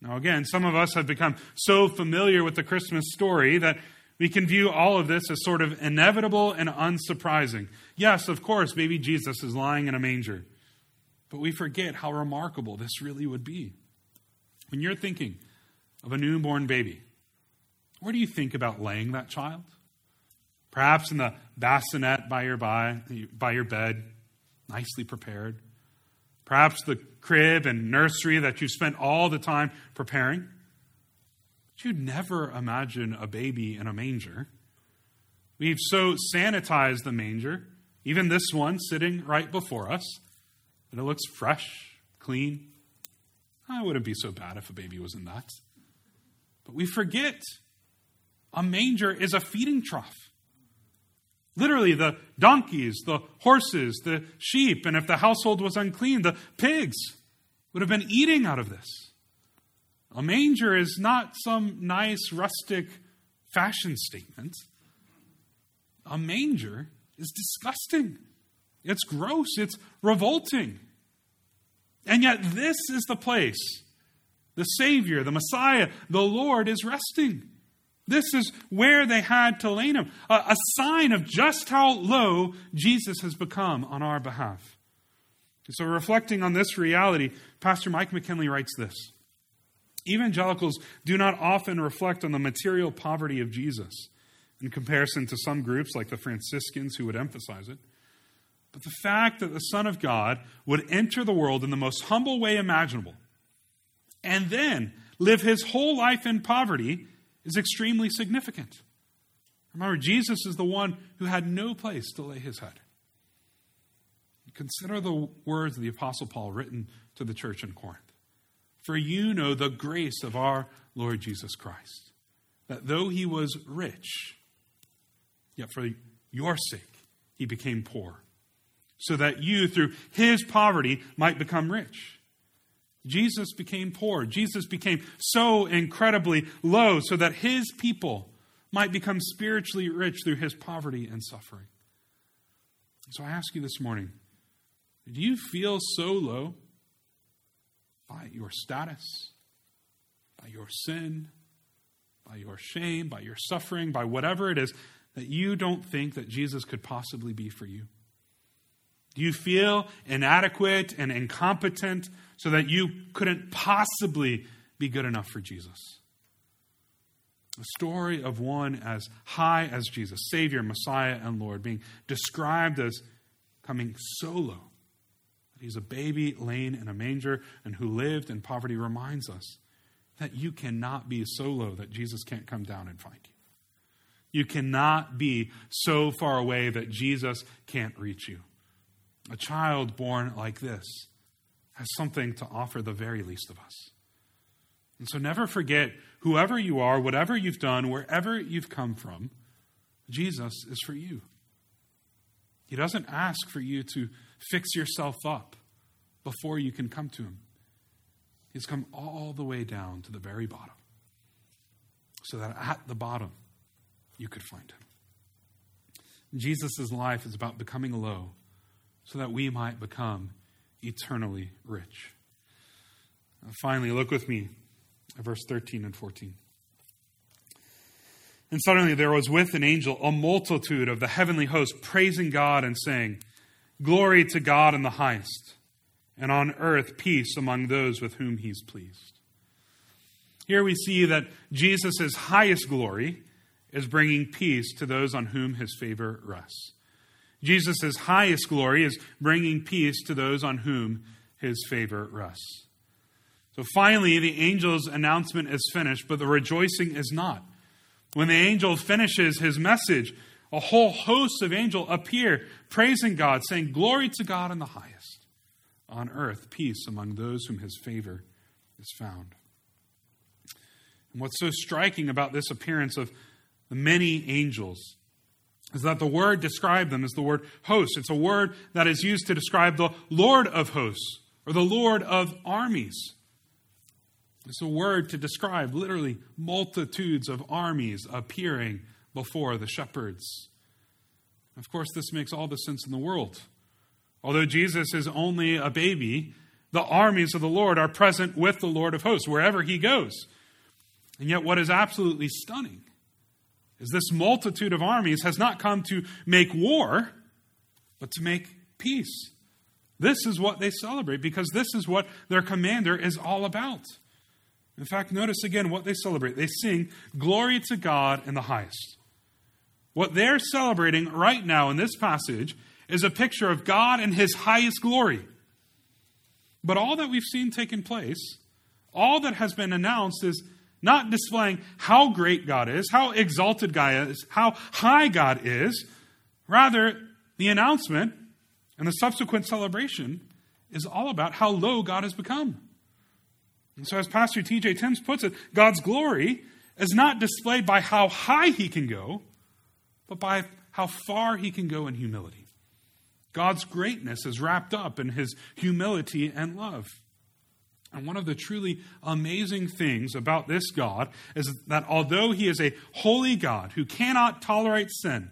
[0.00, 3.78] Now, again, some of us have become so familiar with the Christmas story that
[4.18, 7.68] we can view all of this as sort of inevitable and unsurprising.
[7.96, 10.44] Yes, of course, baby Jesus is lying in a manger.
[11.30, 13.72] But we forget how remarkable this really would be.
[14.68, 15.38] When you're thinking
[16.04, 17.02] of a newborn baby,
[18.00, 19.62] where do you think about laying that child?
[20.72, 24.02] Perhaps in the bassinet by your, by, by your bed,
[24.68, 25.60] nicely prepared.
[26.44, 30.48] Perhaps the crib and nursery that you spent all the time preparing.
[31.76, 34.48] But you'd never imagine a baby in a manger.
[35.58, 37.68] We've so sanitized the manger,
[38.04, 40.02] even this one sitting right before us,
[40.90, 42.72] that it looks fresh, clean.
[43.68, 45.48] Ah, I wouldn't be so bad if a baby was in that.
[46.64, 47.40] But we forget
[48.54, 50.21] a manger is a feeding trough.
[51.54, 56.96] Literally, the donkeys, the horses, the sheep, and if the household was unclean, the pigs
[57.72, 59.12] would have been eating out of this.
[60.14, 62.86] A manger is not some nice, rustic
[63.52, 64.54] fashion statement.
[66.06, 66.88] A manger
[67.18, 68.18] is disgusting.
[68.84, 69.58] It's gross.
[69.58, 70.80] It's revolting.
[72.06, 73.82] And yet, this is the place
[74.54, 77.48] the Savior, the Messiah, the Lord is resting.
[78.08, 82.54] This is where they had to lay him, a, a sign of just how low
[82.74, 84.76] Jesus has become on our behalf.
[85.70, 89.12] So, reflecting on this reality, Pastor Mike McKinley writes this
[90.06, 94.08] Evangelicals do not often reflect on the material poverty of Jesus
[94.60, 97.78] in comparison to some groups like the Franciscans who would emphasize it.
[98.72, 102.04] But the fact that the Son of God would enter the world in the most
[102.04, 103.14] humble way imaginable
[104.24, 107.06] and then live his whole life in poverty
[107.44, 108.82] is extremely significant.
[109.74, 112.80] Remember, Jesus is the one who had no place to lay his head.
[114.54, 118.12] Consider the words of the Apostle Paul written to the church in Corinth.
[118.82, 122.10] For you know the grace of our Lord Jesus Christ,
[122.68, 124.36] that though he was rich,
[125.56, 125.88] yet for
[126.30, 128.24] your sake he became poor,
[128.98, 132.20] so that you, through his poverty, might become rich.
[133.06, 134.24] Jesus became poor.
[134.26, 138.30] Jesus became so incredibly low so that his people
[138.70, 141.66] might become spiritually rich through his poverty and suffering.
[143.10, 144.10] So I ask you this morning
[145.12, 146.54] do you feel so low
[148.08, 149.32] by your status,
[150.40, 151.30] by your sin,
[152.28, 154.72] by your shame, by your suffering, by whatever it is
[155.14, 157.88] that you don't think that Jesus could possibly be for you?
[159.14, 164.46] Do you feel inadequate and incompetent so that you couldn't possibly
[164.78, 166.00] be good enough for Jesus?
[167.60, 173.02] A story of one as high as Jesus, Savior, Messiah, and Lord, being described as
[173.62, 174.70] coming so low
[175.52, 179.58] that he's a baby laying in a manger and who lived in poverty reminds us
[180.18, 184.40] that you cannot be so low that Jesus can't come down and find you.
[184.40, 188.40] You cannot be so far away that Jesus can't reach you.
[189.30, 191.06] A child born like this
[191.72, 193.90] has something to offer the very least of us.
[194.98, 199.30] And so never forget whoever you are, whatever you've done, wherever you've come from,
[200.10, 201.22] Jesus is for you.
[202.66, 204.08] He doesn't ask for you to
[204.50, 205.56] fix yourself up
[206.24, 207.38] before you can come to Him.
[208.52, 210.74] He's come all the way down to the very bottom
[212.24, 213.32] so that at the bottom
[214.18, 216.38] you could find Him.
[216.38, 218.32] Jesus' life is about becoming low
[219.04, 220.30] so that we might become
[220.82, 222.12] eternally rich.
[223.60, 224.48] finally, look with me
[225.18, 226.34] at verse 13 and 14.
[228.50, 232.64] And suddenly there was with an angel a multitude of the heavenly host praising God
[232.64, 233.22] and saying,
[233.80, 235.54] Glory to God in the highest,
[236.18, 239.18] and on earth peace among those with whom he's pleased.
[240.46, 243.22] Here we see that Jesus' highest glory
[243.72, 246.72] is bringing peace to those on whom his favor rests.
[247.42, 251.04] Jesus' highest glory is bringing peace to those on whom
[251.40, 252.66] his favor rests.
[253.56, 257.44] So finally, the angel's announcement is finished, but the rejoicing is not.
[258.14, 260.14] When the angel finishes his message,
[260.52, 265.26] a whole host of angels appear, praising God, saying, Glory to God in the highest.
[265.88, 268.24] On earth, peace among those whom his favor
[268.78, 269.34] is found.
[271.12, 273.10] And what's so striking about this appearance of
[273.68, 274.96] the many angels
[275.74, 277.92] is that the word described them is the word host.
[277.96, 282.02] It's a word that is used to describe the Lord of hosts or the Lord
[282.02, 283.14] of armies.
[284.46, 288.80] It's a word to describe literally multitudes of armies appearing
[289.14, 290.48] before the shepherds.
[291.56, 293.42] Of course, this makes all the sense in the world.
[294.24, 296.34] Although Jesus is only a baby,
[296.72, 300.26] the armies of the Lord are present with the Lord of hosts wherever he goes.
[301.18, 302.82] And yet, what is absolutely stunning
[303.82, 307.10] is this multitude of armies has not come to make war,
[307.98, 308.46] but to make
[308.78, 309.32] peace.
[309.98, 313.84] This is what they celebrate because this is what their commander is all about.
[314.78, 316.36] In fact, notice again what they celebrate.
[316.36, 318.96] They sing, Glory to God in the highest.
[319.94, 322.56] What they're celebrating right now in this passage
[322.88, 325.26] is a picture of God in his highest glory.
[326.64, 328.38] But all that we've seen taking place,
[328.94, 330.42] all that has been announced is
[330.82, 335.86] not displaying how great God is, how exalted God is, how high God is.
[336.48, 336.98] Rather,
[337.38, 338.14] the announcement
[338.78, 340.20] and the subsequent celebration
[340.70, 342.60] is all about how low God has become.
[343.76, 344.74] And so, as Pastor T.J.
[344.74, 346.42] Timms puts it, God's glory
[346.76, 349.22] is not displayed by how high he can go,
[350.08, 352.48] but by how far he can go in humility.
[353.32, 356.86] God's greatness is wrapped up in his humility and love.
[357.92, 362.60] And one of the truly amazing things about this God is that although he is
[362.60, 365.30] a holy God who cannot tolerate sin,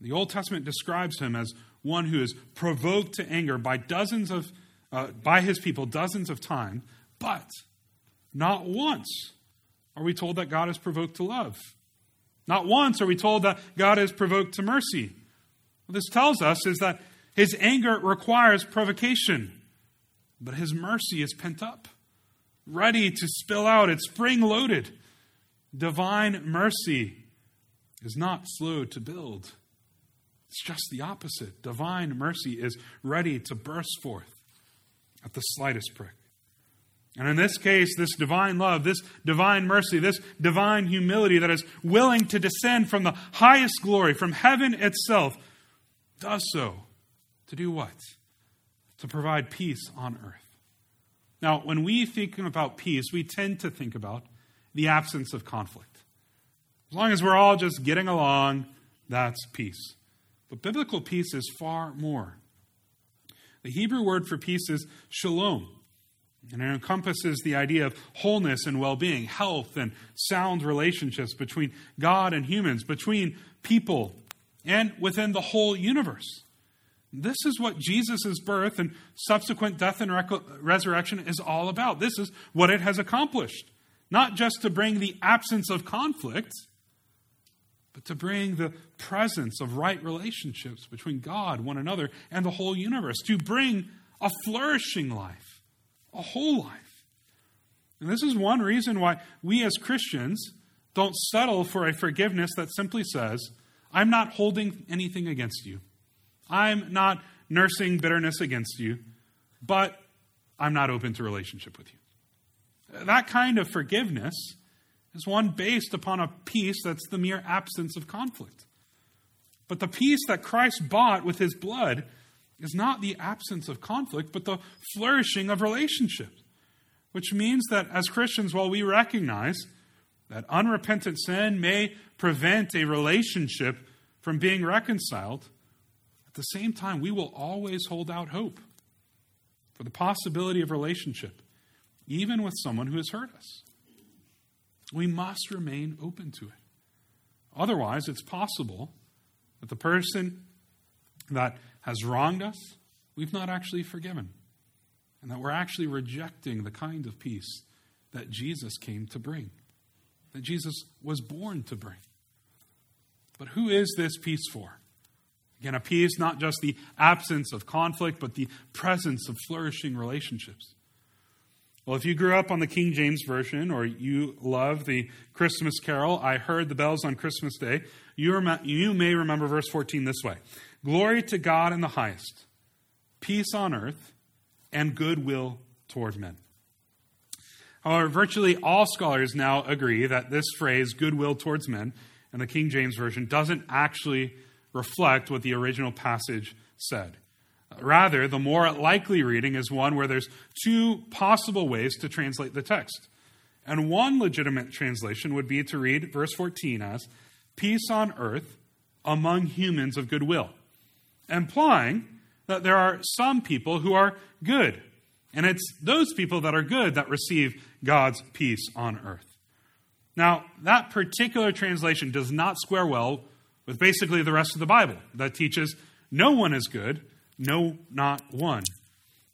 [0.00, 4.52] the Old Testament describes him as one who is provoked to anger by dozens of
[4.92, 6.82] uh, by his people dozens of times
[7.20, 7.46] but
[8.34, 9.32] not once
[9.96, 11.56] are we told that God is provoked to love.
[12.48, 15.12] Not once are we told that God is provoked to mercy.
[15.86, 17.00] What this tells us is that
[17.34, 19.59] His anger requires provocation,
[20.40, 21.88] but his mercy is pent up,
[22.66, 23.90] ready to spill out.
[23.90, 24.90] It's spring loaded.
[25.76, 27.24] Divine mercy
[28.02, 29.52] is not slow to build.
[30.48, 31.62] It's just the opposite.
[31.62, 34.40] Divine mercy is ready to burst forth
[35.24, 36.14] at the slightest prick.
[37.18, 41.64] And in this case, this divine love, this divine mercy, this divine humility that is
[41.82, 45.36] willing to descend from the highest glory, from heaven itself,
[46.20, 46.84] does so
[47.48, 47.94] to do what?
[49.00, 50.56] To provide peace on earth.
[51.40, 54.24] Now, when we think about peace, we tend to think about
[54.74, 56.02] the absence of conflict.
[56.90, 58.66] As long as we're all just getting along,
[59.08, 59.94] that's peace.
[60.50, 62.36] But biblical peace is far more.
[63.62, 65.68] The Hebrew word for peace is shalom.
[66.52, 71.72] And it encompasses the idea of wholeness and well being, health and sound relationships between
[71.98, 74.16] God and humans, between people,
[74.64, 76.44] and within the whole universe.
[77.12, 80.30] This is what Jesus' birth and subsequent death and rec-
[80.60, 81.98] resurrection is all about.
[81.98, 83.70] This is what it has accomplished.
[84.10, 86.52] Not just to bring the absence of conflict,
[87.92, 92.76] but to bring the presence of right relationships between God, one another, and the whole
[92.76, 93.88] universe, to bring
[94.20, 95.60] a flourishing life,
[96.14, 97.04] a whole life.
[98.00, 100.52] And this is one reason why we as Christians
[100.94, 103.50] don't settle for a forgiveness that simply says,
[103.92, 105.80] I'm not holding anything against you.
[106.50, 108.98] I'm not nursing bitterness against you,
[109.62, 109.96] but
[110.58, 113.04] I'm not open to relationship with you.
[113.06, 114.34] That kind of forgiveness
[115.14, 118.66] is one based upon a peace that's the mere absence of conflict.
[119.68, 122.04] But the peace that Christ bought with his blood
[122.58, 124.58] is not the absence of conflict, but the
[124.94, 126.42] flourishing of relationships.
[127.12, 129.56] Which means that as Christians, while we recognize
[130.28, 133.78] that unrepentant sin may prevent a relationship
[134.20, 135.48] from being reconciled,
[136.30, 138.60] at the same time, we will always hold out hope
[139.74, 141.42] for the possibility of relationship,
[142.06, 143.64] even with someone who has hurt us.
[144.92, 146.52] We must remain open to it.
[147.56, 148.92] Otherwise, it's possible
[149.58, 150.44] that the person
[151.30, 152.54] that has wronged us,
[153.16, 154.28] we've not actually forgiven.
[155.22, 157.64] And that we're actually rejecting the kind of peace
[158.12, 159.50] that Jesus came to bring,
[160.32, 161.98] that Jesus was born to bring.
[163.36, 164.79] But who is this peace for?
[165.60, 170.74] Again, a peace not just the absence of conflict, but the presence of flourishing relationships.
[171.84, 175.78] Well, if you grew up on the King James Version or you love the Christmas
[175.80, 177.82] carol, I heard the bells on Christmas Day,
[178.16, 180.36] you, rem- you may remember verse 14 this way
[180.84, 182.44] Glory to God in the highest,
[183.20, 184.12] peace on earth,
[184.72, 185.58] and goodwill
[185.88, 186.36] toward men.
[187.82, 191.92] However, virtually all scholars now agree that this phrase, goodwill towards men,
[192.32, 194.34] in the King James Version, doesn't actually
[194.72, 197.16] reflect what the original passage said.
[197.80, 200.28] Rather, the more likely reading is one where there's
[200.64, 203.08] two possible ways to translate the text.
[203.66, 207.06] And one legitimate translation would be to read verse 14 as
[207.56, 208.56] peace on earth
[209.04, 210.50] among humans of goodwill,
[211.28, 212.06] implying
[212.46, 214.82] that there are some people who are good.
[215.32, 219.24] And it's those people that are good that receive God's peace on earth.
[220.16, 223.20] Now, that particular translation does not square well
[223.70, 225.76] with basically the rest of the Bible that teaches
[226.10, 227.02] no one is good
[227.40, 228.64] no, not one.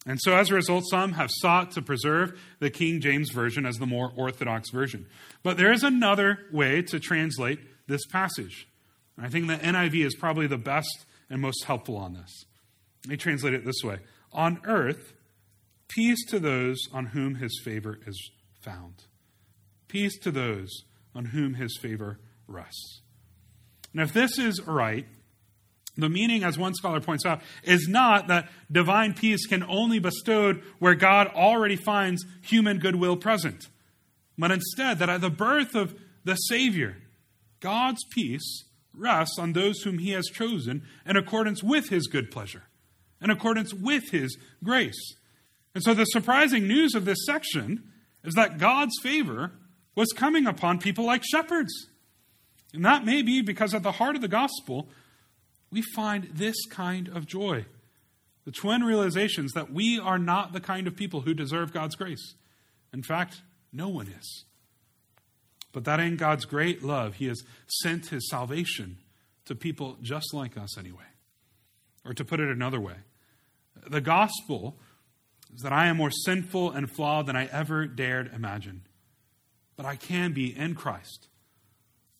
[0.07, 3.79] And so, as a result, some have sought to preserve the King James Version as
[3.79, 5.07] the more orthodox version.
[5.43, 7.59] But there is another way to translate
[7.89, 8.69] this passage.
[9.19, 12.45] I think the NIV is probably the best and most helpful on this.
[13.09, 13.99] They translate it this way
[14.33, 15.15] On earth,
[15.89, 18.31] peace to those on whom his favor is
[18.61, 19.03] found.
[19.89, 20.71] Peace to those
[21.13, 23.01] on whom his favor rests.
[23.97, 25.07] And if this is right,
[25.97, 30.11] the meaning, as one scholar points out, is not that divine peace can only be
[30.11, 33.69] bestowed where God already finds human goodwill present,
[34.37, 36.99] but instead that at the birth of the Savior,
[37.61, 42.65] God's peace rests on those whom He has chosen in accordance with His good pleasure,
[43.23, 45.15] in accordance with His grace.
[45.75, 47.83] And so the surprising news of this section
[48.25, 49.53] is that God's favor
[49.95, 51.73] was coming upon people like shepherds.
[52.77, 54.89] And that may be because at the heart of the gospel,
[55.71, 57.65] we find this kind of joy.
[58.45, 62.35] The twin realizations that we are not the kind of people who deserve God's grace.
[62.93, 63.41] In fact,
[63.73, 64.45] no one is.
[65.73, 68.99] But that in God's great love, He has sent His salvation
[69.47, 71.09] to people just like us anyway.
[72.05, 72.97] Or to put it another way,
[73.89, 74.77] the gospel
[75.55, 78.83] is that I am more sinful and flawed than I ever dared imagine.
[79.77, 81.29] But I can be in Christ,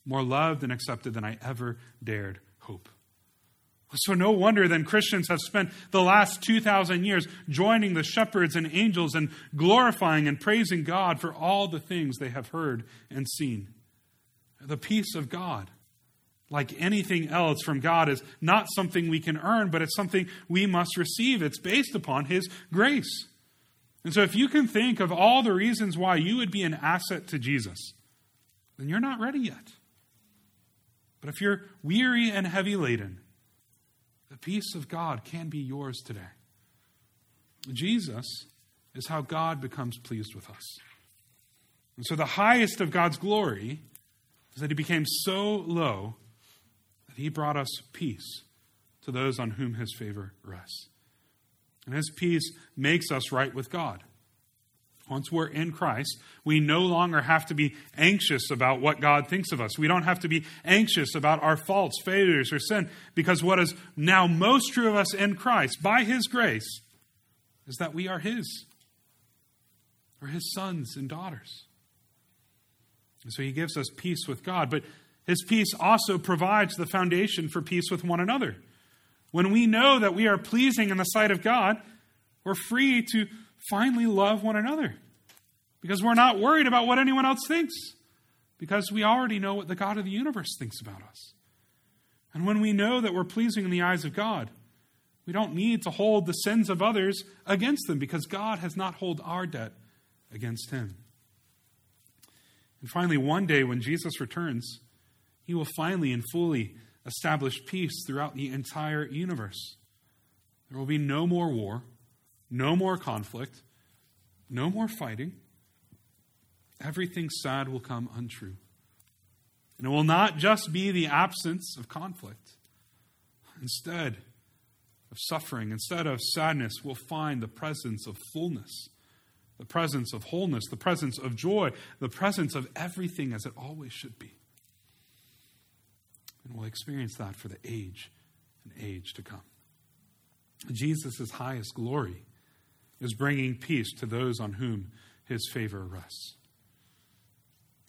[0.07, 2.89] more loved and accepted than I ever dared hope.
[3.93, 8.69] So, no wonder then Christians have spent the last 2,000 years joining the shepherds and
[8.73, 13.69] angels and glorifying and praising God for all the things they have heard and seen.
[14.59, 15.71] The peace of God,
[16.49, 20.65] like anything else from God, is not something we can earn, but it's something we
[20.65, 21.41] must receive.
[21.41, 23.27] It's based upon His grace.
[24.03, 26.73] And so, if you can think of all the reasons why you would be an
[26.73, 27.93] asset to Jesus,
[28.77, 29.76] then you're not ready yet.
[31.21, 33.19] But if you're weary and heavy laden,
[34.29, 36.29] the peace of God can be yours today.
[37.73, 38.25] Jesus
[38.95, 40.77] is how God becomes pleased with us.
[41.95, 43.81] And so the highest of God's glory
[44.55, 46.15] is that he became so low
[47.07, 48.43] that he brought us peace
[49.03, 50.89] to those on whom his favor rests.
[51.85, 54.03] And his peace makes us right with God.
[55.09, 59.51] Once we're in Christ, we no longer have to be anxious about what God thinks
[59.51, 59.77] of us.
[59.77, 63.73] We don't have to be anxious about our faults, failures, or sin, because what is
[63.95, 66.81] now most true of us in Christ, by His grace,
[67.67, 68.65] is that we are His.
[70.21, 71.65] We're His sons and daughters.
[73.23, 74.83] And so He gives us peace with God, but
[75.25, 78.57] His peace also provides the foundation for peace with one another.
[79.31, 81.77] When we know that we are pleasing in the sight of God,
[82.43, 83.27] we're free to
[83.69, 84.95] finally love one another
[85.81, 87.73] because we're not worried about what anyone else thinks
[88.57, 91.33] because we already know what the God of the universe thinks about us.
[92.33, 94.49] And when we know that we're pleasing in the eyes of God,
[95.25, 98.95] we don't need to hold the sins of others against them because God has not
[98.95, 99.73] held our debt
[100.31, 100.95] against him.
[102.81, 104.79] And finally, one day when Jesus returns,
[105.43, 109.77] he will finally and fully establish peace throughout the entire universe.
[110.69, 111.83] There will be no more war,
[112.49, 113.61] no more conflict,
[114.49, 115.33] no more fighting.
[116.81, 118.55] Everything sad will come untrue.
[119.77, 122.51] And it will not just be the absence of conflict.
[123.61, 124.17] Instead
[125.11, 128.89] of suffering, instead of sadness, we'll find the presence of fullness,
[129.57, 133.93] the presence of wholeness, the presence of joy, the presence of everything as it always
[133.93, 134.33] should be.
[136.43, 138.11] And we'll experience that for the age
[138.63, 139.41] and age to come.
[140.71, 142.26] Jesus' highest glory
[142.99, 144.91] is bringing peace to those on whom
[145.25, 146.35] his favor rests.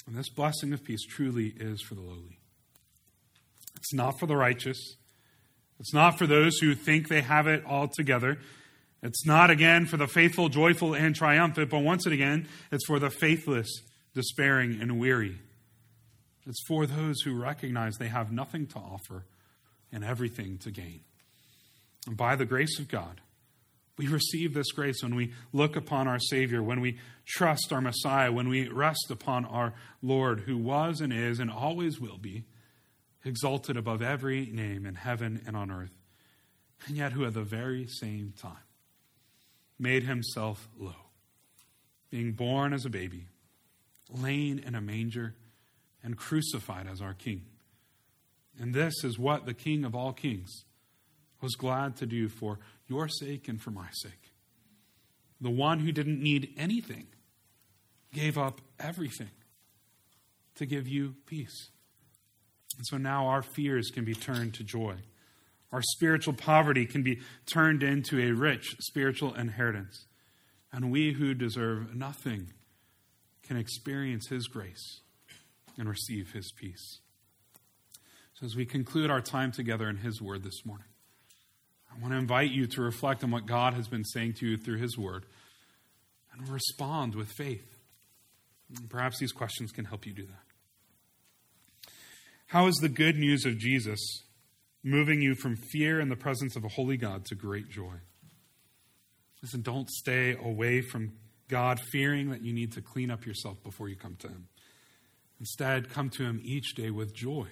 [0.07, 2.39] And this blessing of peace truly is for the lowly.
[3.77, 4.97] It's not for the righteous.
[5.79, 8.39] It's not for those who think they have it all together.
[9.03, 13.11] It's not, again, for the faithful, joyful, and triumphant, but once again, it's for the
[13.11, 13.69] faithless,
[14.15, 15.39] despairing, and weary.
[16.47, 19.25] It's for those who recognize they have nothing to offer
[19.93, 21.01] and everything to gain.
[22.07, 23.21] And by the grace of God,
[23.99, 28.31] we receive this grace when we look upon our Savior, when we trust our Messiah,
[28.31, 32.45] when we rest upon our Lord, who was and is and always will be
[33.25, 35.93] exalted above every name in heaven and on earth,
[36.87, 38.57] and yet who at the very same time
[39.81, 40.95] made himself low,
[42.09, 43.27] being born as a baby,
[44.09, 45.35] lain in a manger,
[46.05, 47.45] and crucified as our King.
[48.61, 50.65] And this is what the King of all kings
[51.41, 52.59] was glad to do for
[52.89, 54.33] your sake and for my sake.
[55.41, 57.07] The one who didn't need anything
[58.13, 59.31] gave up everything
[60.57, 61.71] to give you peace.
[62.77, 64.97] And so now our fears can be turned to joy.
[65.71, 70.07] Our spiritual poverty can be turned into a rich spiritual inheritance.
[70.73, 72.53] And we who deserve nothing
[73.43, 75.01] can experience His grace
[75.79, 77.01] and receive His peace.
[78.35, 80.87] So, as we conclude our time together in His Word this morning,
[81.99, 84.57] I want to invite you to reflect on what God has been saying to you
[84.57, 85.27] through His Word
[86.33, 87.75] and respond with faith.
[88.89, 91.91] Perhaps these questions can help you do that.
[92.47, 93.99] How is the good news of Jesus
[94.85, 97.95] moving you from fear in the presence of a holy God to great joy?
[99.43, 101.13] Listen, don't stay away from
[101.49, 104.47] God fearing that you need to clean up yourself before you come to Him.
[105.41, 107.49] Instead, come to Him each day with joy,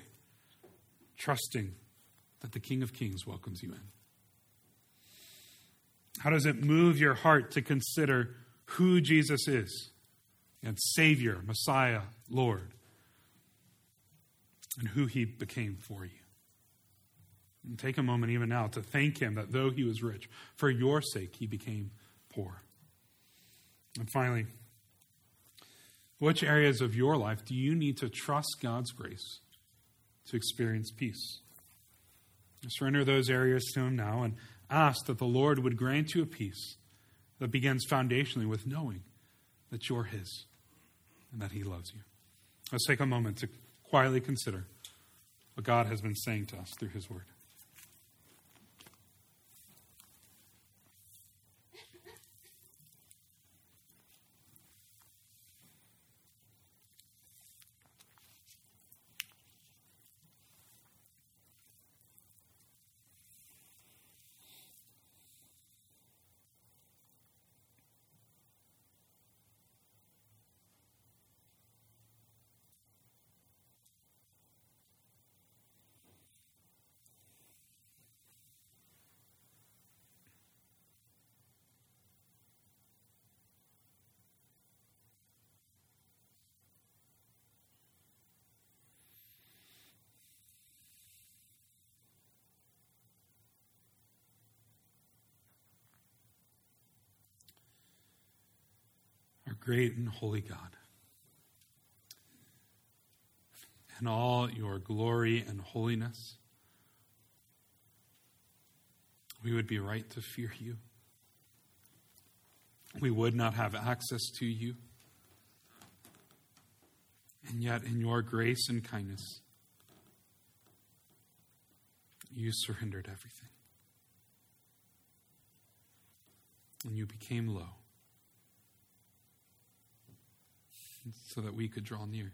[1.18, 1.74] trusting
[2.40, 3.95] that the King of Kings welcomes you in.
[6.21, 8.35] How does it move your heart to consider
[8.67, 9.91] who Jesus is
[10.62, 12.73] and Savior, Messiah, Lord,
[14.79, 16.11] and who He became for you?
[17.69, 20.71] And take a moment even now to thank Him that though He was rich, for
[20.71, 21.91] your sake He became
[22.33, 22.62] poor.
[23.99, 24.47] And finally,
[26.19, 29.41] which areas of your life do you need to trust God's grace
[30.29, 31.41] to experience peace?
[32.69, 34.35] Surrender those areas to Him now and
[34.71, 36.77] ask that the Lord would grant you a peace
[37.39, 39.03] that begins foundationally with knowing
[39.71, 40.47] that you're His
[41.33, 42.01] and that He loves you.
[42.73, 43.49] Let's take a moment to
[43.85, 44.67] quietly consider
[45.55, 47.27] what God has been saying to us through His Word.
[99.67, 100.77] Great and holy God.
[104.01, 106.37] In all your glory and holiness,
[109.43, 110.77] we would be right to fear you.
[113.01, 114.75] We would not have access to you.
[117.49, 119.41] And yet, in your grace and kindness,
[122.33, 123.49] you surrendered everything.
[126.85, 127.86] And you became low
[131.27, 132.33] so that we could draw near,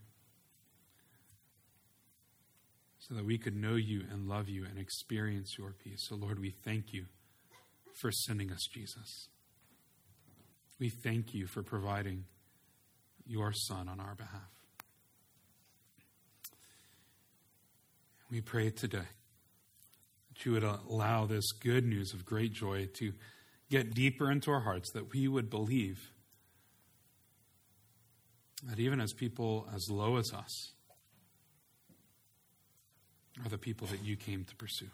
[2.99, 6.07] so that we could know you and love you and experience your peace.
[6.09, 7.07] So, Lord, we thank you
[8.01, 9.29] for sending us Jesus.
[10.79, 12.25] We thank you for providing
[13.27, 14.51] your Son on our behalf.
[18.31, 19.09] We pray today
[20.29, 23.13] that you would allow this good news of great joy to
[23.71, 26.13] get deeper into our hearts, that we would believe
[28.63, 30.73] that even as people as low as us
[33.45, 34.91] are the people that you came to pursue.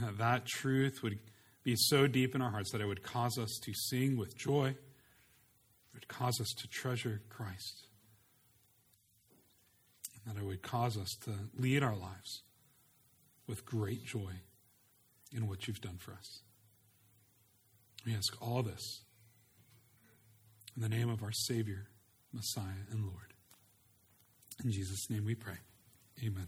[0.00, 1.18] That, that truth would
[1.64, 4.68] be so deep in our hearts that it would cause us to sing with joy,
[4.68, 7.86] it would cause us to treasure Christ,
[10.26, 12.42] and that it would cause us to lead our lives
[13.46, 14.32] with great joy
[15.32, 16.42] in what you've done for us.
[18.04, 19.01] We ask all this
[20.76, 21.88] in the name of our Savior,
[22.32, 23.34] Messiah, and Lord.
[24.64, 25.58] In Jesus' name we pray.
[26.24, 26.46] Amen.